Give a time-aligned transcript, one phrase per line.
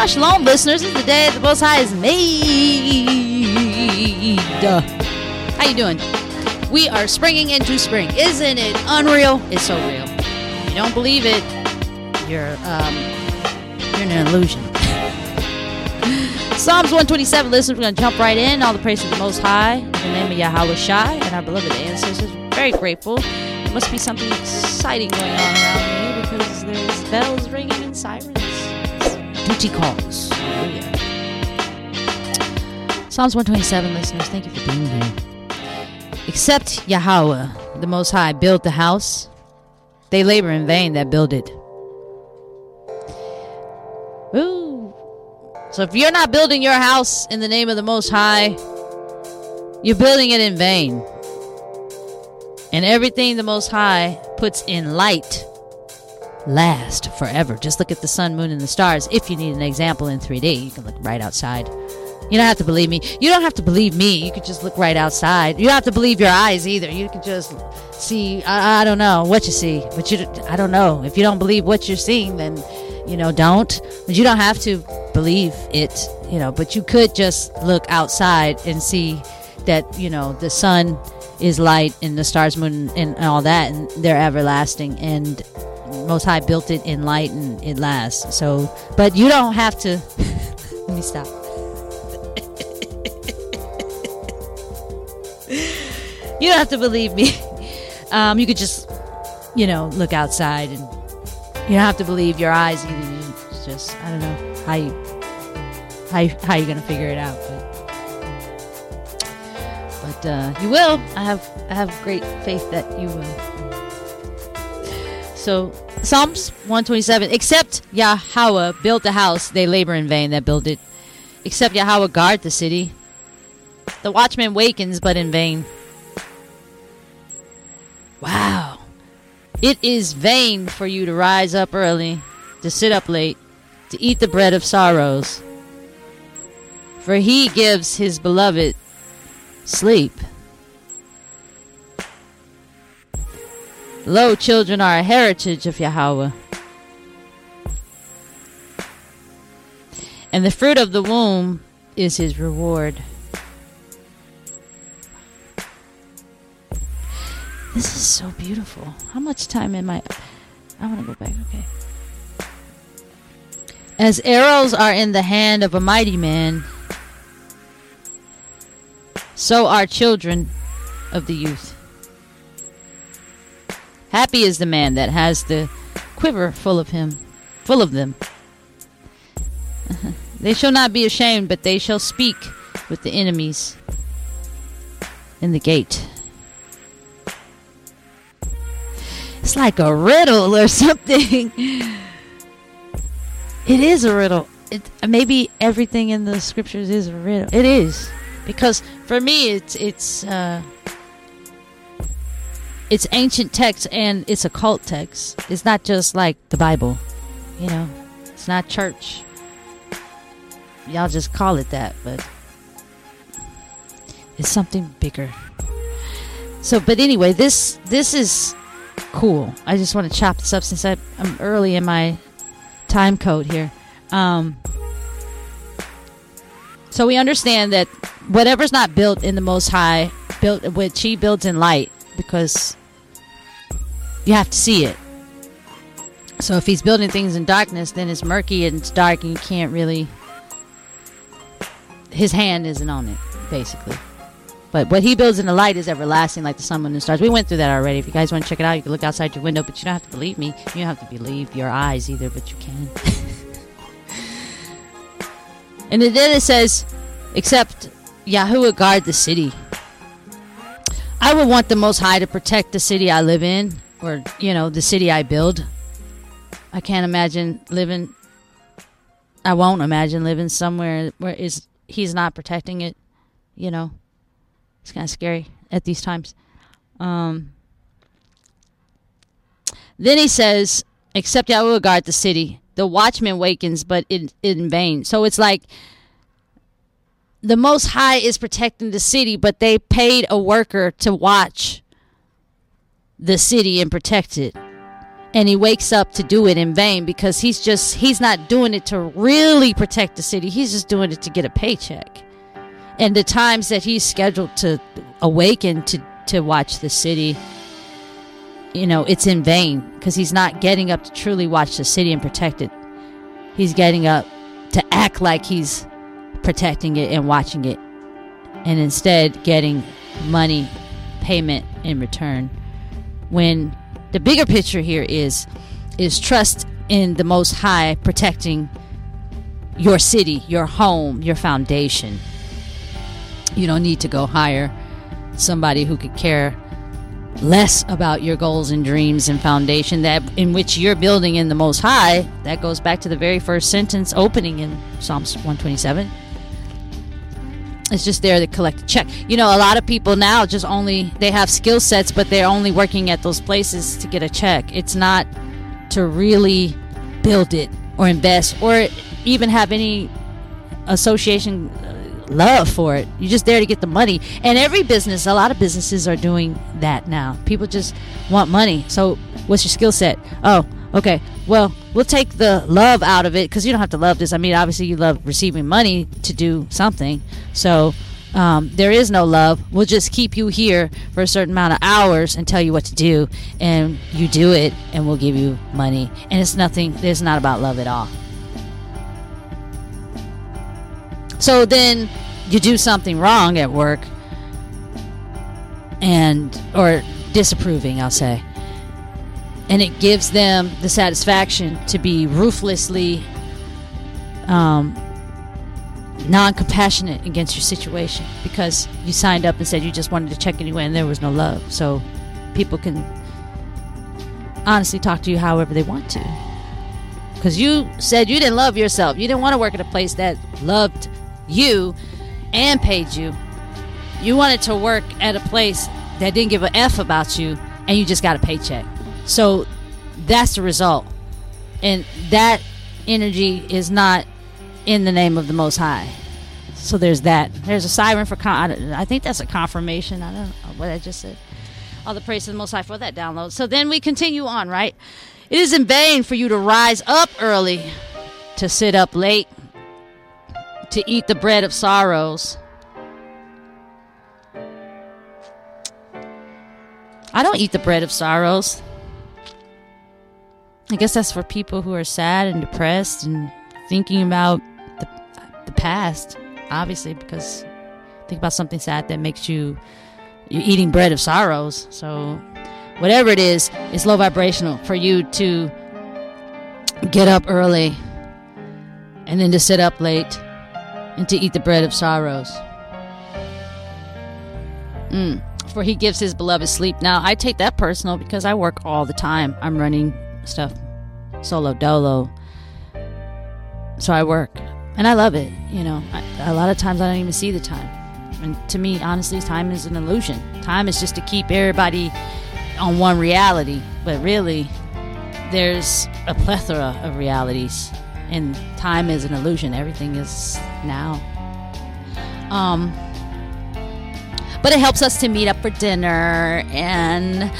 [0.00, 0.80] Shabbat Shalom, listeners.
[0.80, 2.30] It's the day the Most High is made.
[5.58, 6.00] How you doing?
[6.70, 8.08] We are springing into spring.
[8.16, 9.42] Isn't it unreal?
[9.50, 10.06] It's so real.
[10.06, 11.44] If you don't believe it,
[12.30, 12.94] you're um,
[13.92, 14.62] you're in an illusion.
[16.56, 18.62] Psalms 127, listeners, we're to jump right in.
[18.62, 21.70] All the praise of the Most High, in the name of Yahawashi and our beloved
[21.72, 22.30] ancestors.
[22.54, 23.18] Very grateful.
[23.18, 28.39] There must be something exciting going on around me because there's bells ringing and sirens.
[29.50, 30.30] Duty calls.
[30.30, 30.82] Hallelujah.
[33.10, 35.12] Psalms 127, listeners, thank you for being here.
[36.28, 37.48] Except Yahweh,
[37.80, 39.28] the Most High, built the house.
[40.10, 41.50] They labor in vain that build it.
[44.36, 44.94] Ooh.
[45.72, 48.56] So if you're not building your house in the name of the Most High,
[49.82, 51.04] you're building it in vain.
[52.72, 55.44] And everything the Most High puts in light
[56.46, 57.56] last forever.
[57.56, 59.08] Just look at the sun, moon, and the stars.
[59.10, 61.68] If you need an example in 3D, you can look right outside.
[62.30, 63.00] You don't have to believe me.
[63.20, 64.24] You don't have to believe me.
[64.24, 65.58] You could just look right outside.
[65.58, 66.88] You don't have to believe your eyes either.
[66.88, 67.52] You could just
[67.92, 68.42] see.
[68.44, 70.26] I, I don't know what you see, but you.
[70.48, 71.02] I don't know.
[71.02, 72.62] If you don't believe what you're seeing, then
[73.08, 73.80] you know don't.
[74.06, 76.08] But you don't have to believe it.
[76.30, 79.20] You know, but you could just look outside and see
[79.66, 80.96] that you know the sun
[81.40, 85.00] is light and the stars, moon, and all that, and they're everlasting.
[85.00, 85.42] And
[86.06, 88.36] Most High built it in light, and it lasts.
[88.36, 90.00] So, but you don't have to.
[90.88, 91.26] let me stop.
[96.40, 97.38] you don't have to believe me.
[98.12, 98.90] Um, you could just,
[99.54, 103.32] you know, look outside, and you don't have to believe your eyes either.
[103.64, 104.90] Just, I don't know how you
[106.10, 107.60] how you, how you gonna figure it out, but
[110.02, 110.98] but uh, you will.
[111.14, 113.49] I have I have great faith that you will.
[115.50, 115.72] So
[116.04, 117.32] Psalms 127.
[117.32, 120.78] Except Yahweh built the house, they labor in vain that build it.
[121.44, 122.92] Except Yahweh guard the city,
[124.04, 125.64] the watchman wakens, but in vain.
[128.20, 128.78] Wow.
[129.60, 132.20] It is vain for you to rise up early,
[132.62, 133.36] to sit up late,
[133.88, 135.42] to eat the bread of sorrows.
[137.00, 138.76] For he gives his beloved
[139.64, 140.12] sleep.
[144.10, 146.32] Lo, children are a heritage of Yahweh.
[150.32, 151.62] And the fruit of the womb
[151.94, 153.04] is his reward.
[157.72, 158.96] This is so beautiful.
[159.12, 160.02] How much time am I?
[160.80, 161.30] I want to go back.
[161.48, 161.64] Okay.
[163.96, 166.64] As arrows are in the hand of a mighty man,
[169.36, 170.50] so are children
[171.12, 171.79] of the youth.
[174.10, 175.68] Happy is the man that has the
[176.16, 177.16] quiver full of him,
[177.64, 178.14] full of them.
[180.40, 182.36] they shall not be ashamed, but they shall speak
[182.88, 183.76] with the enemies
[185.40, 186.06] in the gate.
[189.42, 191.52] It's like a riddle or something.
[193.66, 194.48] It is a riddle.
[194.70, 197.48] It, maybe everything in the scriptures is a riddle.
[197.52, 198.10] It is
[198.44, 200.62] because for me, it's it's uh,
[202.90, 205.40] it's ancient text and it's a cult text.
[205.48, 206.98] It's not just like the Bible,
[207.58, 207.88] you know.
[208.24, 209.22] It's not church.
[210.88, 212.26] Y'all just call it that, but
[214.38, 215.30] it's something bigger.
[216.62, 218.54] So, but anyway, this this is
[219.12, 219.54] cool.
[219.66, 222.16] I just want to chop this up since I, I'm early in my
[222.88, 223.70] time code here.
[224.10, 224.56] Um,
[226.90, 227.86] so we understand that
[228.28, 232.76] whatever's not built in the Most High, built which He builds in light, because
[234.24, 234.96] you have to see it.
[236.40, 239.38] So if He's building things in darkness, then it's murky and it's dark, and you
[239.38, 240.08] can't really.
[242.10, 243.18] His hand isn't on it,
[243.50, 243.96] basically.
[244.72, 247.20] But what he builds in the light is everlasting, like the sun, and stars.
[247.20, 247.98] We went through that already.
[247.98, 249.78] If you guys want to check it out, you can look outside your window, but
[249.78, 250.46] you don't have to believe me.
[250.46, 252.88] You don't have to believe your eyes either, but you can.
[255.90, 256.84] and then it says,
[257.34, 257.90] except
[258.26, 259.52] Yahuwah guard the city.
[261.20, 264.54] I would want the Most High to protect the city I live in, or, you
[264.54, 265.64] know, the city I build.
[266.72, 268.14] I can't imagine living,
[269.44, 272.96] I won't imagine living somewhere where is he's not protecting it,
[273.56, 273.90] you know.
[274.82, 276.34] It's kind of scary at these times.
[276.98, 277.52] Um,
[279.98, 282.60] then he says, except I will guard the city.
[282.76, 285.04] The watchman wakens, but in, in vain.
[285.04, 285.64] So it's like
[287.42, 291.82] the Most High is protecting the city, but they paid a worker to watch
[293.20, 294.54] the city and protect it.
[295.32, 298.74] and he wakes up to do it in vain because he's just he's not doing
[298.74, 300.48] it to really protect the city.
[300.48, 302.22] He's just doing it to get a paycheck.
[302.98, 304.80] And the times that he's scheduled to
[305.22, 307.36] awaken to to watch the city
[308.74, 312.12] you know it's in vain because he's not getting up to truly watch the city
[312.12, 312.70] and protect it.
[313.54, 314.26] He's getting up
[314.72, 315.86] to act like he's
[316.42, 317.78] protecting it and watching it
[318.64, 319.82] and instead getting
[320.26, 320.68] money
[321.20, 322.50] payment in return
[323.30, 323.76] when
[324.12, 325.46] the bigger picture here is
[325.98, 328.68] is trust in the most high protecting
[329.76, 332.18] your city your home your foundation.
[333.56, 334.70] You don't need to go hire
[335.36, 336.54] somebody who could care
[337.42, 341.54] less about your goals and dreams and foundation that in which you're building in the
[341.54, 342.28] most high.
[342.42, 346.10] That goes back to the very first sentence opening in psalms 127
[347.90, 349.06] it's just there to collect a check.
[349.28, 352.46] You know, a lot of people now just only they have skill sets, but they're
[352.46, 354.74] only working at those places to get a check.
[354.74, 355.26] It's not
[355.90, 356.74] to really
[357.22, 358.86] build it or invest or
[359.24, 360.08] even have any
[360.86, 363.06] association uh, love for it.
[363.18, 364.20] You're just there to get the money.
[364.42, 367.36] And every business, a lot of businesses are doing that now.
[367.44, 367.94] People just
[368.30, 368.84] want money.
[368.88, 369.16] So,
[369.46, 370.18] what's your skill set?
[370.44, 370.64] Oh,
[370.94, 371.20] okay.
[371.46, 374.32] Well, we'll take the love out of it because you don't have to love this.
[374.32, 377.22] I mean, obviously, you love receiving money to do something.
[377.52, 377.92] So,
[378.34, 379.60] um, there is no love.
[379.72, 382.84] We'll just keep you here for a certain amount of hours and tell you what
[382.86, 383.28] to do,
[383.58, 386.10] and you do it, and we'll give you money.
[386.30, 386.94] And it's nothing.
[387.02, 388.08] It's not about love at all.
[391.40, 392.08] So then
[392.48, 394.00] you do something wrong at work,
[396.00, 397.02] and or
[397.32, 398.42] disapproving, I'll say,
[399.70, 403.22] and it gives them the satisfaction to be ruthlessly
[404.48, 404.92] um,
[406.28, 410.60] non-compassionate against your situation because you signed up and said you just wanted to check
[410.60, 411.72] anyway and there was no love.
[411.72, 412.02] So
[412.52, 412.96] people can
[414.66, 416.36] honestly talk to you however they want to.
[417.34, 419.16] Because you said you didn't love yourself.
[419.16, 421.08] You didn't want to work at a place that loved
[421.48, 421.94] you
[422.52, 423.32] and paid you.
[424.20, 425.86] You wanted to work at a place
[426.18, 427.56] that didn't give a f about you
[427.86, 428.84] and you just got a paycheck
[429.30, 429.64] so
[430.26, 431.06] that's the result
[431.82, 432.60] and that
[433.06, 434.26] energy is not
[434.86, 436.08] in the name of the Most High.
[436.74, 437.52] So there's that.
[437.64, 438.36] There's a siren for.
[438.36, 440.22] Con- I think that's a confirmation.
[440.22, 441.36] I don't know what I just said.
[442.06, 443.52] All the praise to the Most High for that download.
[443.52, 444.94] So then we continue on, right?
[445.48, 447.82] It is in vain for you to rise up early,
[448.56, 449.46] to sit up late,
[450.90, 452.56] to eat the bread of sorrows.
[457.32, 458.82] I don't eat the bread of sorrows.
[460.92, 463.50] I guess that's for people who are sad and depressed and
[463.88, 464.60] thinking about
[464.98, 465.08] the,
[465.66, 466.36] the past,
[466.70, 467.64] obviously, because
[468.26, 469.78] think about something sad that makes you
[470.48, 471.86] you're eating bread of sorrows.
[471.90, 472.34] So
[472.98, 475.70] whatever it is, it's low vibrational for you to
[477.12, 477.96] get up early
[479.26, 480.38] and then to sit up late
[481.16, 482.50] and to eat the bread of sorrows.
[485.10, 485.40] Mm.
[485.72, 487.00] For he gives his beloved sleep.
[487.00, 489.54] Now, I take that personal because I work all the time.
[489.60, 490.12] I'm running
[490.50, 490.72] stuff
[491.42, 492.30] solo dolo.
[493.98, 494.50] So I work.
[494.96, 495.52] And I love it.
[495.70, 497.88] You know, I, a lot of times I don't even see the time.
[498.42, 500.40] And to me, honestly, time is an illusion.
[500.62, 502.10] Time is just to keep everybody
[502.78, 503.80] on one reality.
[504.04, 504.68] But really,
[505.50, 507.90] there's a plethora of realities.
[508.30, 509.74] And time is an illusion.
[509.74, 511.20] Everything is now.
[512.50, 512.92] Um,
[514.62, 517.50] but it helps us to meet up for dinner and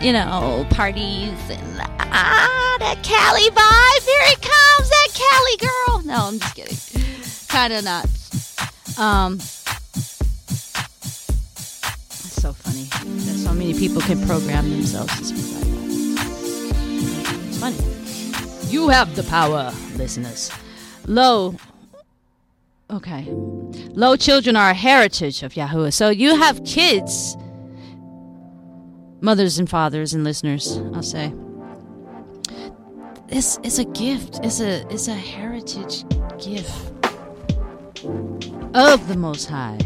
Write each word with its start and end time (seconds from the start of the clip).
you 0.00 0.12
know 0.12 0.66
parties 0.70 1.38
and 1.50 1.95
ah 2.16 2.76
that 2.80 3.02
Cali 3.02 3.50
vibe. 3.50 4.04
Here 4.04 4.22
it 4.32 4.40
comes 4.42 4.88
that 4.88 5.08
Cali 5.14 5.56
girl. 5.66 6.02
No 6.04 6.26
I'm 6.28 6.38
just 6.38 6.54
kidding. 6.56 6.78
Kind 7.48 7.72
of 7.72 7.84
not. 7.84 8.06
Um 8.98 9.34
it's 9.34 9.64
so 12.42 12.52
funny 12.52 12.84
that 12.84 13.36
so 13.36 13.52
many 13.52 13.74
people 13.74 14.00
can 14.02 14.24
program 14.26 14.70
themselves 14.70 15.32
it's 17.48 17.58
funny. 17.58 17.76
You 18.70 18.88
have 18.88 19.14
the 19.16 19.22
power 19.24 19.72
listeners. 19.96 20.50
Low 21.06 21.54
Okay. 22.90 23.26
Low 23.94 24.16
children 24.16 24.54
are 24.56 24.70
a 24.70 24.74
heritage 24.74 25.42
of 25.42 25.54
Yahuwah. 25.54 25.92
So 25.92 26.08
you 26.08 26.36
have 26.36 26.62
kids, 26.64 27.36
mothers 29.20 29.58
and 29.58 29.68
fathers 29.68 30.14
and 30.14 30.22
listeners, 30.22 30.78
I'll 30.94 31.02
say. 31.02 31.32
It's, 33.28 33.58
it's 33.64 33.78
a 33.78 33.84
gift. 33.84 34.40
It's 34.44 34.60
a 34.60 34.86
it's 34.88 35.08
a 35.08 35.14
heritage 35.14 36.04
gift 36.38 36.92
of 38.72 39.08
the 39.08 39.16
Most 39.16 39.46
High. 39.46 39.78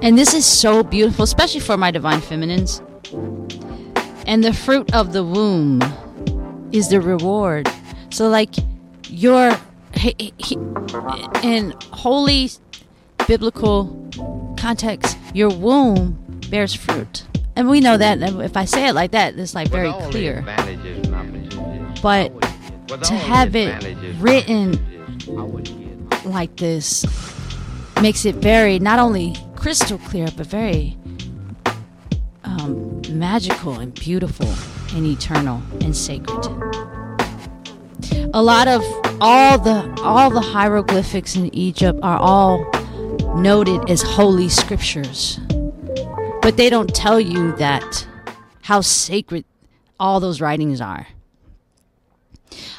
And 0.00 0.16
this 0.16 0.32
is 0.32 0.46
so 0.46 0.82
beautiful, 0.82 1.24
especially 1.24 1.60
for 1.60 1.76
my 1.76 1.90
divine 1.90 2.20
feminines. 2.22 2.80
And 4.26 4.42
the 4.42 4.54
fruit 4.54 4.94
of 4.94 5.12
the 5.12 5.22
womb 5.22 5.82
is 6.72 6.88
the 6.88 7.00
reward. 7.00 7.68
So 8.10 8.28
like 8.28 8.54
your 9.08 9.56
in 11.42 11.74
holy 11.92 12.50
biblical 13.28 14.10
context, 14.56 15.18
your 15.34 15.50
womb 15.50 16.40
bears 16.48 16.74
fruit. 16.74 17.24
And 17.56 17.68
we 17.68 17.80
know 17.80 17.96
that 17.96 18.22
if 18.22 18.56
I 18.56 18.64
say 18.66 18.88
it 18.88 18.92
like 18.94 19.12
that, 19.12 19.38
it's 19.38 19.54
like 19.54 19.68
very 19.68 19.92
clear. 20.10 20.42
But 22.02 22.30
to 23.02 23.14
have 23.14 23.56
it 23.56 23.96
written 24.18 24.78
like 26.24 26.56
this 26.56 27.04
makes 28.00 28.24
it 28.24 28.36
very, 28.36 28.78
not 28.78 28.98
only 28.98 29.34
crystal 29.56 29.98
clear, 29.98 30.28
but 30.36 30.46
very 30.46 30.96
um, 32.44 33.02
magical 33.10 33.78
and 33.80 33.94
beautiful. 33.94 34.52
and 34.94 35.06
eternal 35.06 35.60
and 35.80 35.96
sacred. 35.96 36.46
A 38.32 38.42
lot 38.42 38.68
of 38.68 38.82
all 39.20 39.58
the 39.58 40.00
all 40.02 40.30
the 40.30 40.40
hieroglyphics 40.40 41.36
in 41.36 41.54
Egypt 41.54 41.98
are 42.02 42.18
all 42.18 42.64
noted 43.36 43.90
as 43.90 44.02
holy 44.02 44.48
scriptures. 44.48 45.40
But 46.46 46.56
they 46.56 46.70
don't 46.70 46.94
tell 46.94 47.18
you 47.18 47.56
that 47.56 48.06
how 48.62 48.80
sacred 48.80 49.44
all 49.98 50.20
those 50.20 50.40
writings 50.40 50.80
are. 50.80 51.08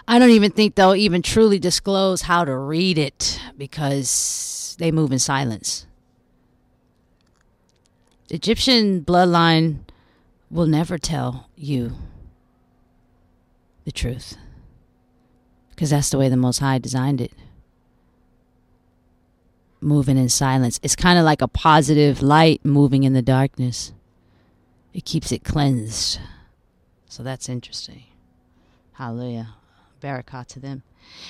I 0.08 0.20
don't 0.20 0.30
even 0.30 0.52
think 0.52 0.76
they'll 0.76 0.96
even 0.96 1.22
truly 1.22 1.60
disclose 1.60 2.22
how 2.22 2.46
to 2.46 2.56
read 2.56 2.98
it 2.98 3.42
because 3.58 4.78
they 4.80 4.90
move 4.90 5.12
in 5.12 5.20
silence. 5.20 5.86
Egyptian 8.30 9.02
bloodline 9.02 9.80
will 10.50 10.66
never 10.66 10.98
tell 10.98 11.50
you 11.58 11.92
the 13.84 13.92
truth 13.92 14.38
because 15.72 15.90
that's 15.90 16.10
the 16.10 16.18
way 16.18 16.30
the 16.30 16.38
Most 16.38 16.60
High 16.60 16.78
designed 16.78 17.20
it. 17.20 17.34
Moving 19.80 20.18
in 20.18 20.30
silence. 20.30 20.80
It's 20.82 20.96
kind 20.96 21.20
of 21.20 21.26
like 21.26 21.42
a 21.42 21.48
positive 21.48 22.22
light 22.22 22.66
moving 22.66 23.04
in 23.04 23.14
the 23.14 23.22
darkness, 23.22 23.94
it 24.94 25.06
keeps 25.06 25.32
it 25.32 25.44
cleansed. 25.44 26.20
So 27.10 27.24
that's 27.24 27.48
interesting. 27.50 28.04
Hallelujah. 28.94 29.56
Barakah 30.02 30.46
to 30.48 30.60
them. 30.60 30.84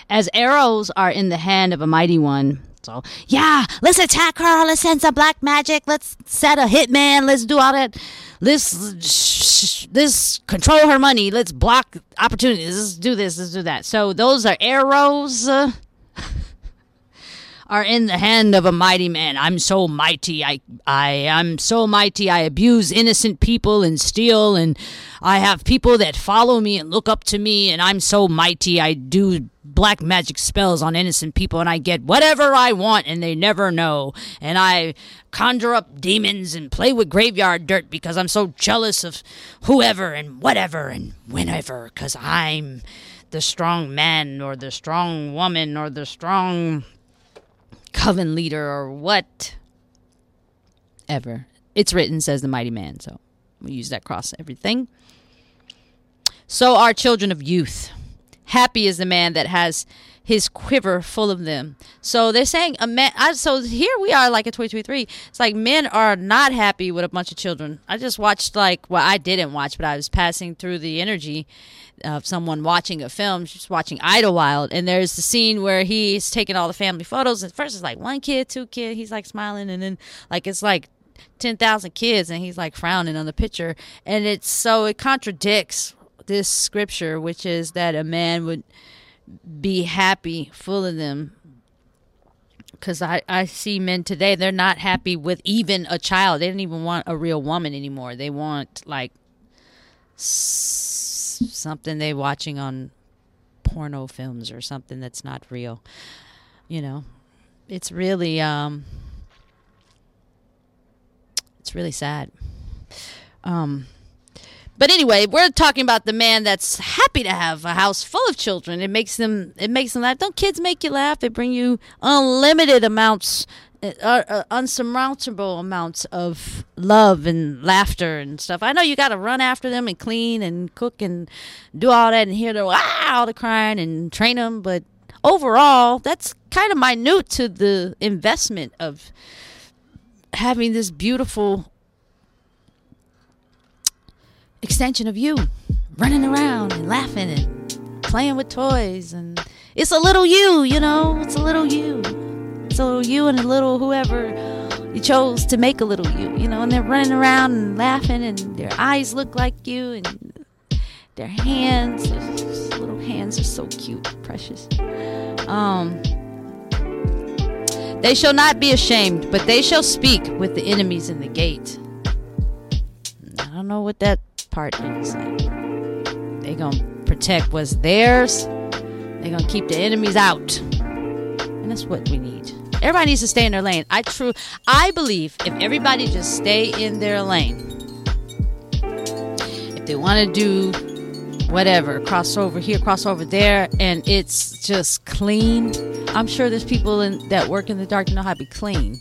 As 0.10 0.30
arrows 0.34 0.90
are 0.96 1.12
in 1.12 1.30
the 1.30 1.38
hand 1.38 1.74
of 1.74 1.82
a 1.82 1.88
mighty 1.88 2.18
one. 2.18 2.62
So, 2.84 3.04
yeah, 3.28 3.66
let's 3.82 4.00
attack 4.00 4.38
her. 4.38 4.66
Let's 4.66 4.82
send 4.82 5.02
some 5.02 5.14
black 5.14 5.44
magic. 5.44 5.84
Let's 5.86 6.16
set 6.26 6.58
a 6.58 6.62
hitman. 6.62 7.26
Let's 7.26 7.46
do 7.46 7.60
all 7.60 7.74
that. 7.74 7.98
Let's, 8.40 9.88
let's 9.92 10.38
control 10.48 10.88
her 10.88 10.98
money. 10.98 11.30
Let's 11.30 11.52
block 11.52 11.98
opportunities. 12.18 12.78
Let's 12.78 12.94
do 12.96 13.16
this. 13.16 13.38
Let's 13.38 13.52
do 13.52 13.64
that. 13.64 13.84
So, 13.84 14.14
those 14.14 14.46
are 14.46 14.56
arrows. 14.62 15.50
Uh, 15.50 15.72
are 17.70 17.84
in 17.84 18.06
the 18.06 18.18
hand 18.18 18.56
of 18.56 18.66
a 18.66 18.72
mighty 18.72 19.10
man. 19.10 19.38
I'm 19.38 19.60
so 19.60 19.88
mighty. 19.88 20.44
I 20.44 20.62
I 20.86 21.12
am 21.12 21.58
so 21.58 21.86
mighty. 21.86 22.30
I 22.30 22.40
abuse 22.40 22.92
innocent 22.92 23.40
people 23.40 23.84
and 23.84 24.00
steal 24.00 24.56
and 24.56 24.78
I 25.22 25.40
have 25.40 25.64
people 25.64 25.98
that 25.98 26.16
follow 26.16 26.60
me 26.60 26.80
and 26.80 26.90
look 26.90 27.10
up 27.10 27.24
to 27.26 27.38
me 27.38 27.70
and 27.70 27.82
I'm 27.82 28.00
so 28.00 28.28
mighty. 28.28 28.80
I 28.80 28.94
do 28.94 29.50
black 29.64 30.02
magic 30.02 30.38
spells 30.38 30.82
on 30.82 30.96
innocent 30.96 31.36
people 31.36 31.60
and 31.60 31.70
I 31.70 31.78
get 31.78 32.04
whatever 32.04 32.54
I 32.56 32.72
want 32.72 33.06
and 33.06 33.22
they 33.22 33.36
never 33.36 33.70
know. 33.70 34.14
And 34.40 34.58
I 34.58 34.94
conjure 35.32 35.76
up 35.76 36.00
demons 36.00 36.56
and 36.56 36.72
play 36.72 36.94
with 36.94 37.10
graveyard 37.10 37.68
dirt 37.68 37.90
because 37.90 38.18
I'm 38.18 38.30
so 38.30 38.54
jealous 38.58 39.04
of 39.04 39.22
whoever 39.66 40.14
and 40.14 40.42
whatever 40.42 40.88
and 40.88 41.14
whenever 41.28 41.90
cuz 41.94 42.16
I'm 42.20 42.82
the 43.32 43.42
strong 43.42 43.94
man 43.94 44.42
or 44.42 44.56
the 44.56 44.72
strong 44.72 45.34
woman 45.34 45.76
or 45.76 45.90
the 45.90 46.06
strong 46.06 46.86
coven 48.08 48.36
leader 48.36 48.66
or 48.66 48.90
what 48.90 49.58
ever. 51.10 51.46
It's 51.76 51.94
written, 51.94 52.22
says 52.22 52.42
the 52.42 52.48
mighty 52.48 52.70
man. 52.70 53.02
So 53.02 53.20
we 53.62 53.74
use 53.74 53.90
that 53.90 54.06
cross 54.06 54.34
everything. 54.40 54.88
So 56.48 56.78
are 56.78 56.94
children 56.94 57.34
of 57.34 57.44
youth. 57.44 57.92
Happy 58.46 58.88
is 58.88 58.98
the 58.98 59.06
man 59.06 59.34
that 59.34 59.48
has 59.48 59.86
his 60.28 60.50
quiver 60.50 61.02
full 61.02 61.32
of 61.32 61.46
them. 61.46 61.78
So 62.02 62.34
they're 62.34 62.44
saying 62.44 62.76
a 62.82 62.86
man. 62.86 63.14
I, 63.16 63.32
so 63.32 63.62
here 63.62 63.96
we 64.02 64.12
are, 64.12 64.30
like 64.30 64.46
a 64.46 64.52
2023. 64.52 65.08
It's 65.30 65.40
like 65.40 65.56
men 65.56 65.88
are 65.88 66.18
not 66.18 66.52
happy 66.52 66.92
with 66.92 67.06
a 67.06 67.08
bunch 67.08 67.32
of 67.32 67.38
children. 67.38 67.80
I 67.88 67.98
just 67.98 68.20
watched 68.20 68.54
like 68.54 68.90
well, 68.90 69.02
I 69.06 69.20
didn't 69.20 69.54
watch, 69.54 69.78
but 69.78 69.86
I 69.86 69.96
was 69.96 70.10
passing 70.10 70.54
through 70.54 70.80
the 70.80 71.00
energy, 71.00 71.48
of 72.04 72.26
someone 72.26 72.62
watching 72.62 73.02
a 73.02 73.08
film, 73.08 73.46
just 73.46 73.70
watching 73.70 74.00
Idlewild, 74.02 74.74
and 74.74 74.86
there's 74.86 75.16
the 75.16 75.22
scene 75.22 75.62
where 75.62 75.86
he's 75.86 76.30
taking 76.30 76.58
all 76.58 76.68
the 76.68 76.74
family 76.74 77.06
photos. 77.06 77.42
And 77.42 77.54
first 77.54 77.74
it's 77.74 77.82
like 77.82 77.98
one 77.98 78.20
kid, 78.20 78.50
two 78.50 78.68
kid, 78.68 78.98
he's 78.98 79.14
like 79.14 79.26
smiling, 79.26 79.70
and 79.70 79.82
then 79.82 79.98
like 80.30 80.46
it's 80.46 80.62
like 80.62 80.90
ten 81.40 81.56
thousand 81.56 81.96
kids, 81.96 82.30
and 82.30 82.44
he's 82.44 82.58
like 82.58 82.76
frowning 82.76 83.16
on 83.16 83.26
the 83.26 83.32
picture, 83.32 83.78
and 84.06 84.26
it's 84.26 84.50
so 84.50 84.84
it 84.84 84.98
contradicts 84.98 85.96
this 86.26 86.50
scripture, 86.50 87.18
which 87.18 87.46
is 87.46 87.72
that 87.72 87.96
a 87.96 88.04
man 88.04 88.46
would 88.46 88.64
be 89.62 89.84
happy, 89.84 90.50
full 90.54 90.86
of 90.86 90.96
them. 90.96 91.34
Because 92.72 93.02
I, 93.02 93.22
I 93.28 93.46
see 93.46 93.80
men 93.80 94.04
today, 94.04 94.36
they're 94.36 94.52
not 94.52 94.78
happy 94.78 95.16
with 95.16 95.42
even 95.44 95.88
a 95.90 95.98
child. 95.98 96.42
They 96.42 96.48
don't 96.48 96.60
even 96.60 96.84
want 96.84 97.06
a 97.08 97.18
real 97.18 97.42
woman 97.42 97.74
anymore. 97.74 98.16
They 98.16 98.30
want 98.30 98.84
like 98.86 99.12
something 100.16 101.98
they 101.98 102.14
watching 102.14 102.60
on 102.60 102.92
porno 103.64 104.08
films 104.08 104.52
or 104.52 104.62
something 104.62 105.00
that's 105.00 105.24
not 105.24 105.44
real. 105.50 105.82
You 106.68 106.82
know, 106.82 107.04
it's 107.68 107.92
really 107.92 108.40
um, 108.42 108.86
it's 111.60 111.74
really 111.74 111.92
sad. 111.92 112.32
Um, 113.44 113.88
but 114.78 114.92
anyway, 114.92 115.26
we're 115.26 115.50
talking 115.50 115.82
about 115.82 116.06
the 116.06 116.14
man 116.14 116.44
that's 116.44 116.78
happy 116.78 117.24
to 117.24 117.30
have 117.30 117.66
a 117.66 117.74
house 117.74 118.04
full 118.04 118.28
of 118.30 118.38
children. 118.38 118.82
It 118.82 118.90
makes 118.90 119.18
them 119.18 119.54
it 119.58 119.70
makes 119.70 119.94
them 119.94 120.04
laugh. 120.04 120.18
Don't 120.18 120.36
kids 120.36 120.60
make 120.60 120.84
you 120.84 120.92
laugh? 120.92 121.20
They 121.20 121.30
bring 121.30 121.52
you 121.52 121.80
unlimited 122.02 122.84
amounts 122.84 123.48
uh, 123.84 124.24
uh, 124.28 124.44
unsurmountable 124.50 125.60
amounts 125.60 126.06
of 126.06 126.66
love 126.76 127.28
and 127.28 127.62
laughter 127.64 128.20
and 128.20 128.42
stuff. 128.42 128.64
I 128.64 128.72
know 128.74 128.82
you 128.82 128.96
got 128.96 129.10
to 129.10 129.18
run 129.18 129.40
after 129.40 129.70
them 129.70 129.88
and 129.88 129.98
clean 129.98 130.42
and 130.42 130.74
cook 130.74 131.02
and 131.02 131.30
do 131.78 131.92
all 131.92 132.12
that 132.12 132.28
and 132.28 132.36
hear 132.36 132.54
the 132.54 132.66
wow, 132.66 133.08
all 133.08 133.26
the 133.26 133.34
crying 133.34 133.80
and 133.80 134.12
train 134.12 134.38
them, 134.38 134.62
but 134.62 134.84
overall, 135.24 136.00
that's 136.00 136.34
kind 136.50 136.72
of 136.72 136.78
minute 136.78 137.30
to 137.30 137.48
the 137.48 137.96
investment 138.00 138.74
of 138.80 139.12
having 140.34 140.74
this 140.74 140.92
beautiful 140.92 141.72
extension 144.62 145.08
of 145.08 145.18
you 145.18 145.36
running 145.98 146.26
around 146.26 146.74
and 146.74 146.88
laughing 146.88 147.30
and 147.30 148.04
playing 148.04 148.36
with 148.36 148.50
toys 148.50 149.14
and 149.14 149.44
it's 149.76 149.92
a 149.92 150.00
little 150.00 150.26
you, 150.26 150.64
you 150.64 150.80
know, 150.80 151.20
it's 151.22 151.36
a 151.36 151.42
little 151.42 151.66
you 151.66 152.02
so 152.72 153.00
you 153.00 153.28
and 153.28 153.40
a 153.40 153.44
little 153.44 153.80
whoever 153.80 154.34
you 154.94 155.02
chose 155.02 155.46
to 155.46 155.58
make 155.58 155.82
a 155.82 155.86
little 155.86 156.08
you, 156.20 156.36
you 156.38 156.48
know, 156.48 156.62
and 156.62 156.72
they're 156.72 156.84
running 156.84 157.12
around 157.12 157.52
and 157.52 157.78
laughing, 157.78 158.24
and 158.24 158.38
their 158.58 158.72
eyes 158.78 159.14
look 159.14 159.36
like 159.36 159.68
you, 159.68 159.92
and 159.94 160.46
their 161.16 161.28
hands, 161.28 162.10
their 162.10 162.80
little 162.80 163.00
hands 163.00 163.40
are 163.40 163.44
so 163.44 163.68
cute, 163.68 164.04
precious. 164.24 164.68
Um, 165.48 166.02
they 168.02 168.14
shall 168.16 168.34
not 168.34 168.60
be 168.60 168.72
ashamed, 168.72 169.32
but 169.32 169.46
they 169.46 169.62
shall 169.62 169.84
speak 169.84 170.24
with 170.40 170.56
the 170.56 170.68
enemies 170.68 171.10
in 171.10 171.20
the 171.20 171.28
gate. 171.28 171.80
I 173.40 173.46
don't 173.54 173.68
know 173.68 173.82
what 173.82 174.00
that 174.00 174.20
part 174.58 174.82
means. 174.82 175.14
Like, 175.14 176.42
they 176.42 176.56
gonna 176.56 176.84
protect 177.06 177.54
what's 177.54 177.76
theirs. 177.76 178.46
They 179.22 179.30
gonna 179.30 179.48
keep 179.48 179.68
the 179.68 179.78
enemies 179.78 180.16
out, 180.16 180.60
and 180.60 181.70
that's 181.70 181.86
what 181.86 182.10
we 182.10 182.18
need. 182.18 182.52
Everybody 182.82 183.12
needs 183.12 183.22
to 183.22 183.28
stay 183.28 183.46
in 183.46 183.52
their 183.52 183.62
lane. 183.62 183.86
I 183.92 184.02
true 184.02 184.34
I 184.66 184.90
believe 184.92 185.36
if 185.46 185.54
everybody 185.62 186.08
just 186.08 186.38
stay 186.38 186.74
in 186.84 187.00
their 187.00 187.22
lane, 187.22 187.60
if 189.78 189.86
they 189.86 189.96
want 189.96 190.26
to 190.26 190.34
do 190.34 190.72
whatever, 191.52 192.00
cross 192.00 192.36
over 192.36 192.60
here, 192.60 192.80
cross 192.80 193.06
over 193.06 193.26
there, 193.26 193.70
and 193.80 194.02
it's 194.08 194.66
just 194.66 195.06
clean. 195.06 195.72
I'm 196.16 196.26
sure 196.26 196.50
there's 196.50 196.66
people 196.66 197.02
in, 197.02 197.30
that 197.30 197.48
work 197.48 197.70
in 197.70 197.78
the 197.78 197.86
dark 197.86 198.10
know 198.10 198.24
how 198.24 198.34
to 198.34 198.40
be 198.40 198.48
clean. 198.48 198.96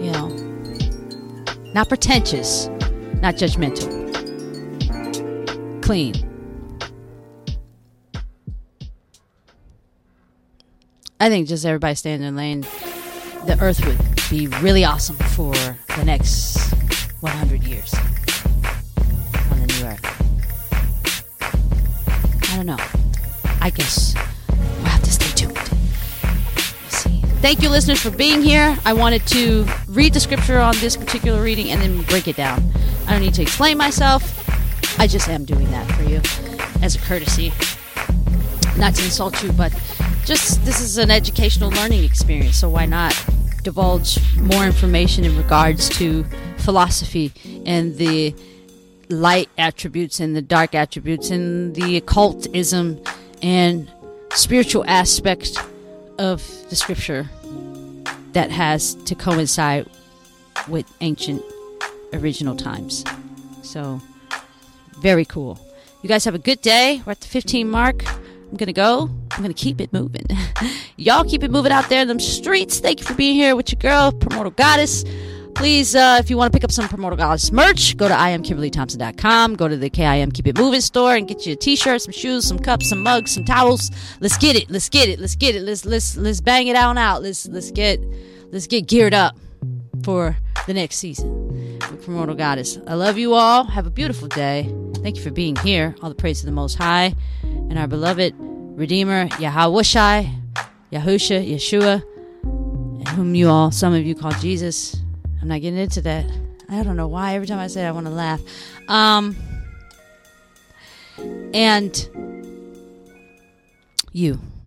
You 0.00 0.10
know, 0.10 0.28
not 1.74 1.88
pretentious, 1.88 2.68
not 3.20 3.34
judgmental. 3.36 3.90
Clean. 5.82 6.14
I 11.22 11.28
think 11.28 11.48
just 11.48 11.66
everybody 11.66 11.94
stay 11.96 12.14
in 12.14 12.22
their 12.22 12.30
lane. 12.30 12.62
The 13.46 13.58
Earth 13.60 13.84
would 13.84 13.98
be 14.30 14.46
really 14.62 14.84
awesome 14.84 15.16
for 15.16 15.52
the 15.96 16.04
next 16.04 16.72
100 17.20 17.62
years 17.64 17.92
on 19.50 19.60
the 19.60 19.66
new 19.66 19.84
Earth. 19.86 20.06
I 22.52 22.56
don't 22.56 22.66
know. 22.66 22.78
I 23.60 23.68
guess 23.68 24.14
we'll 24.48 24.86
have 24.86 25.02
to 25.02 25.10
stay 25.10 25.30
tuned. 25.34 25.58
See. 26.88 27.20
Thank 27.42 27.62
you, 27.62 27.68
listeners, 27.68 28.00
for 28.00 28.10
being 28.10 28.40
here. 28.40 28.78
I 28.86 28.94
wanted 28.94 29.26
to 29.28 29.66
read 29.88 30.14
the 30.14 30.20
scripture 30.20 30.58
on 30.58 30.74
this 30.78 30.96
particular 30.96 31.42
reading 31.42 31.70
and 31.70 31.82
then 31.82 32.02
break 32.04 32.28
it 32.28 32.36
down. 32.36 32.72
I 33.10 33.14
don't 33.14 33.22
need 33.22 33.34
to 33.34 33.42
explain 33.42 33.76
myself. 33.76 34.22
I 35.00 35.08
just 35.08 35.28
am 35.28 35.44
doing 35.44 35.68
that 35.72 35.90
for 35.96 36.04
you 36.04 36.20
as 36.80 36.94
a 36.94 37.00
courtesy. 37.00 37.52
Not 38.78 38.94
to 38.94 39.04
insult 39.04 39.42
you, 39.42 39.50
but 39.50 39.72
just 40.24 40.64
this 40.64 40.80
is 40.80 40.96
an 40.96 41.10
educational 41.10 41.70
learning 41.70 42.04
experience, 42.04 42.56
so 42.56 42.68
why 42.70 42.86
not 42.86 43.12
divulge 43.64 44.20
more 44.36 44.64
information 44.64 45.24
in 45.24 45.36
regards 45.36 45.88
to 45.98 46.22
philosophy 46.58 47.32
and 47.66 47.96
the 47.96 48.32
light 49.08 49.48
attributes 49.58 50.20
and 50.20 50.36
the 50.36 50.42
dark 50.42 50.76
attributes 50.76 51.30
and 51.30 51.74
the 51.74 51.96
occultism 51.96 53.02
and 53.42 53.90
spiritual 54.34 54.84
aspect 54.86 55.58
of 56.20 56.46
the 56.70 56.76
scripture 56.76 57.28
that 58.34 58.52
has 58.52 58.94
to 58.94 59.16
coincide 59.16 59.90
with 60.68 60.86
ancient 61.00 61.42
original 62.12 62.56
times. 62.56 63.04
So, 63.62 64.00
very 64.98 65.24
cool. 65.24 65.58
You 66.02 66.08
guys 66.08 66.24
have 66.24 66.34
a 66.34 66.38
good 66.38 66.60
day. 66.60 67.02
We're 67.04 67.12
at 67.12 67.20
the 67.20 67.28
15 67.28 67.68
mark. 67.68 68.06
I'm 68.06 68.56
going 68.56 68.66
to 68.66 68.72
go. 68.72 69.10
I'm 69.30 69.42
going 69.42 69.52
to 69.52 69.62
keep 69.62 69.80
it 69.80 69.92
moving. 69.92 70.24
Y'all 70.96 71.24
keep 71.24 71.42
it 71.42 71.50
moving 71.50 71.72
out 71.72 71.88
there 71.88 72.02
in 72.02 72.08
them 72.08 72.20
streets. 72.20 72.80
Thank 72.80 73.00
you 73.00 73.06
for 73.06 73.14
being 73.14 73.34
here 73.34 73.54
with 73.54 73.70
your 73.70 73.78
girl, 73.78 74.12
Primordial 74.12 74.50
Goddess. 74.52 75.04
Please, 75.54 75.94
uh, 75.94 76.16
if 76.18 76.30
you 76.30 76.36
want 76.36 76.52
to 76.52 76.56
pick 76.56 76.64
up 76.64 76.72
some 76.72 76.88
Primordial 76.88 77.18
Goddess 77.18 77.52
merch, 77.52 77.96
go 77.96 78.08
to 78.08 78.14
iamkimberlythompson.com. 78.14 79.56
Go 79.56 79.68
to 79.68 79.76
the 79.76 79.90
KIM 79.90 80.32
Keep 80.32 80.48
It 80.48 80.58
Moving 80.58 80.80
store 80.80 81.14
and 81.14 81.28
get 81.28 81.46
you 81.46 81.52
a 81.52 81.56
t-shirt, 81.56 82.02
some 82.02 82.12
shoes, 82.12 82.46
some 82.46 82.58
cups, 82.58 82.88
some 82.88 83.02
mugs, 83.02 83.32
some 83.32 83.44
towels. 83.44 83.90
Let's 84.20 84.38
get 84.38 84.56
it. 84.56 84.70
Let's 84.70 84.88
get 84.88 85.08
it. 85.08 85.20
Let's 85.20 85.36
get 85.36 85.54
it. 85.54 85.62
Let's 85.62 85.84
let's 85.84 86.16
let's 86.16 86.40
bang 86.40 86.68
it 86.68 86.76
on 86.76 86.98
out. 86.98 87.22
Let's 87.22 87.46
let's 87.46 87.70
get 87.70 88.00
let's 88.52 88.66
get 88.66 88.86
geared 88.86 89.14
up 89.14 89.36
for 90.02 90.36
the 90.66 90.74
next 90.74 90.96
season 90.96 91.49
with 92.00 92.06
Primordial 92.06 92.36
Goddess. 92.36 92.78
I 92.86 92.94
love 92.94 93.18
you 93.18 93.34
all. 93.34 93.64
Have 93.64 93.86
a 93.86 93.90
beautiful 93.90 94.26
day. 94.28 94.72
Thank 95.02 95.16
you 95.16 95.22
for 95.22 95.30
being 95.30 95.54
here. 95.56 95.94
All 96.02 96.08
the 96.08 96.14
praise 96.14 96.40
to 96.40 96.46
the 96.46 96.52
Most 96.52 96.76
High 96.76 97.14
and 97.42 97.78
our 97.78 97.86
beloved 97.86 98.34
Redeemer, 98.38 99.28
Yahweh, 99.38 99.82
Yahusha, 99.82 100.26
Yeshua, 100.92 102.02
and 102.42 103.08
whom 103.08 103.34
you 103.34 103.50
all, 103.50 103.70
some 103.70 103.92
of 103.92 104.04
you 104.04 104.14
call 104.14 104.32
Jesus. 104.32 104.96
I'm 105.42 105.48
not 105.48 105.60
getting 105.60 105.78
into 105.78 106.00
that. 106.02 106.24
I 106.70 106.82
don't 106.82 106.96
know 106.96 107.08
why. 107.08 107.34
Every 107.34 107.46
time 107.46 107.58
I 107.58 107.66
say 107.66 107.84
it, 107.84 107.88
I 107.88 107.92
want 107.92 108.06
to 108.06 108.12
laugh. 108.12 108.40
Um, 108.88 109.36
and 111.52 112.08
you. 114.12 114.40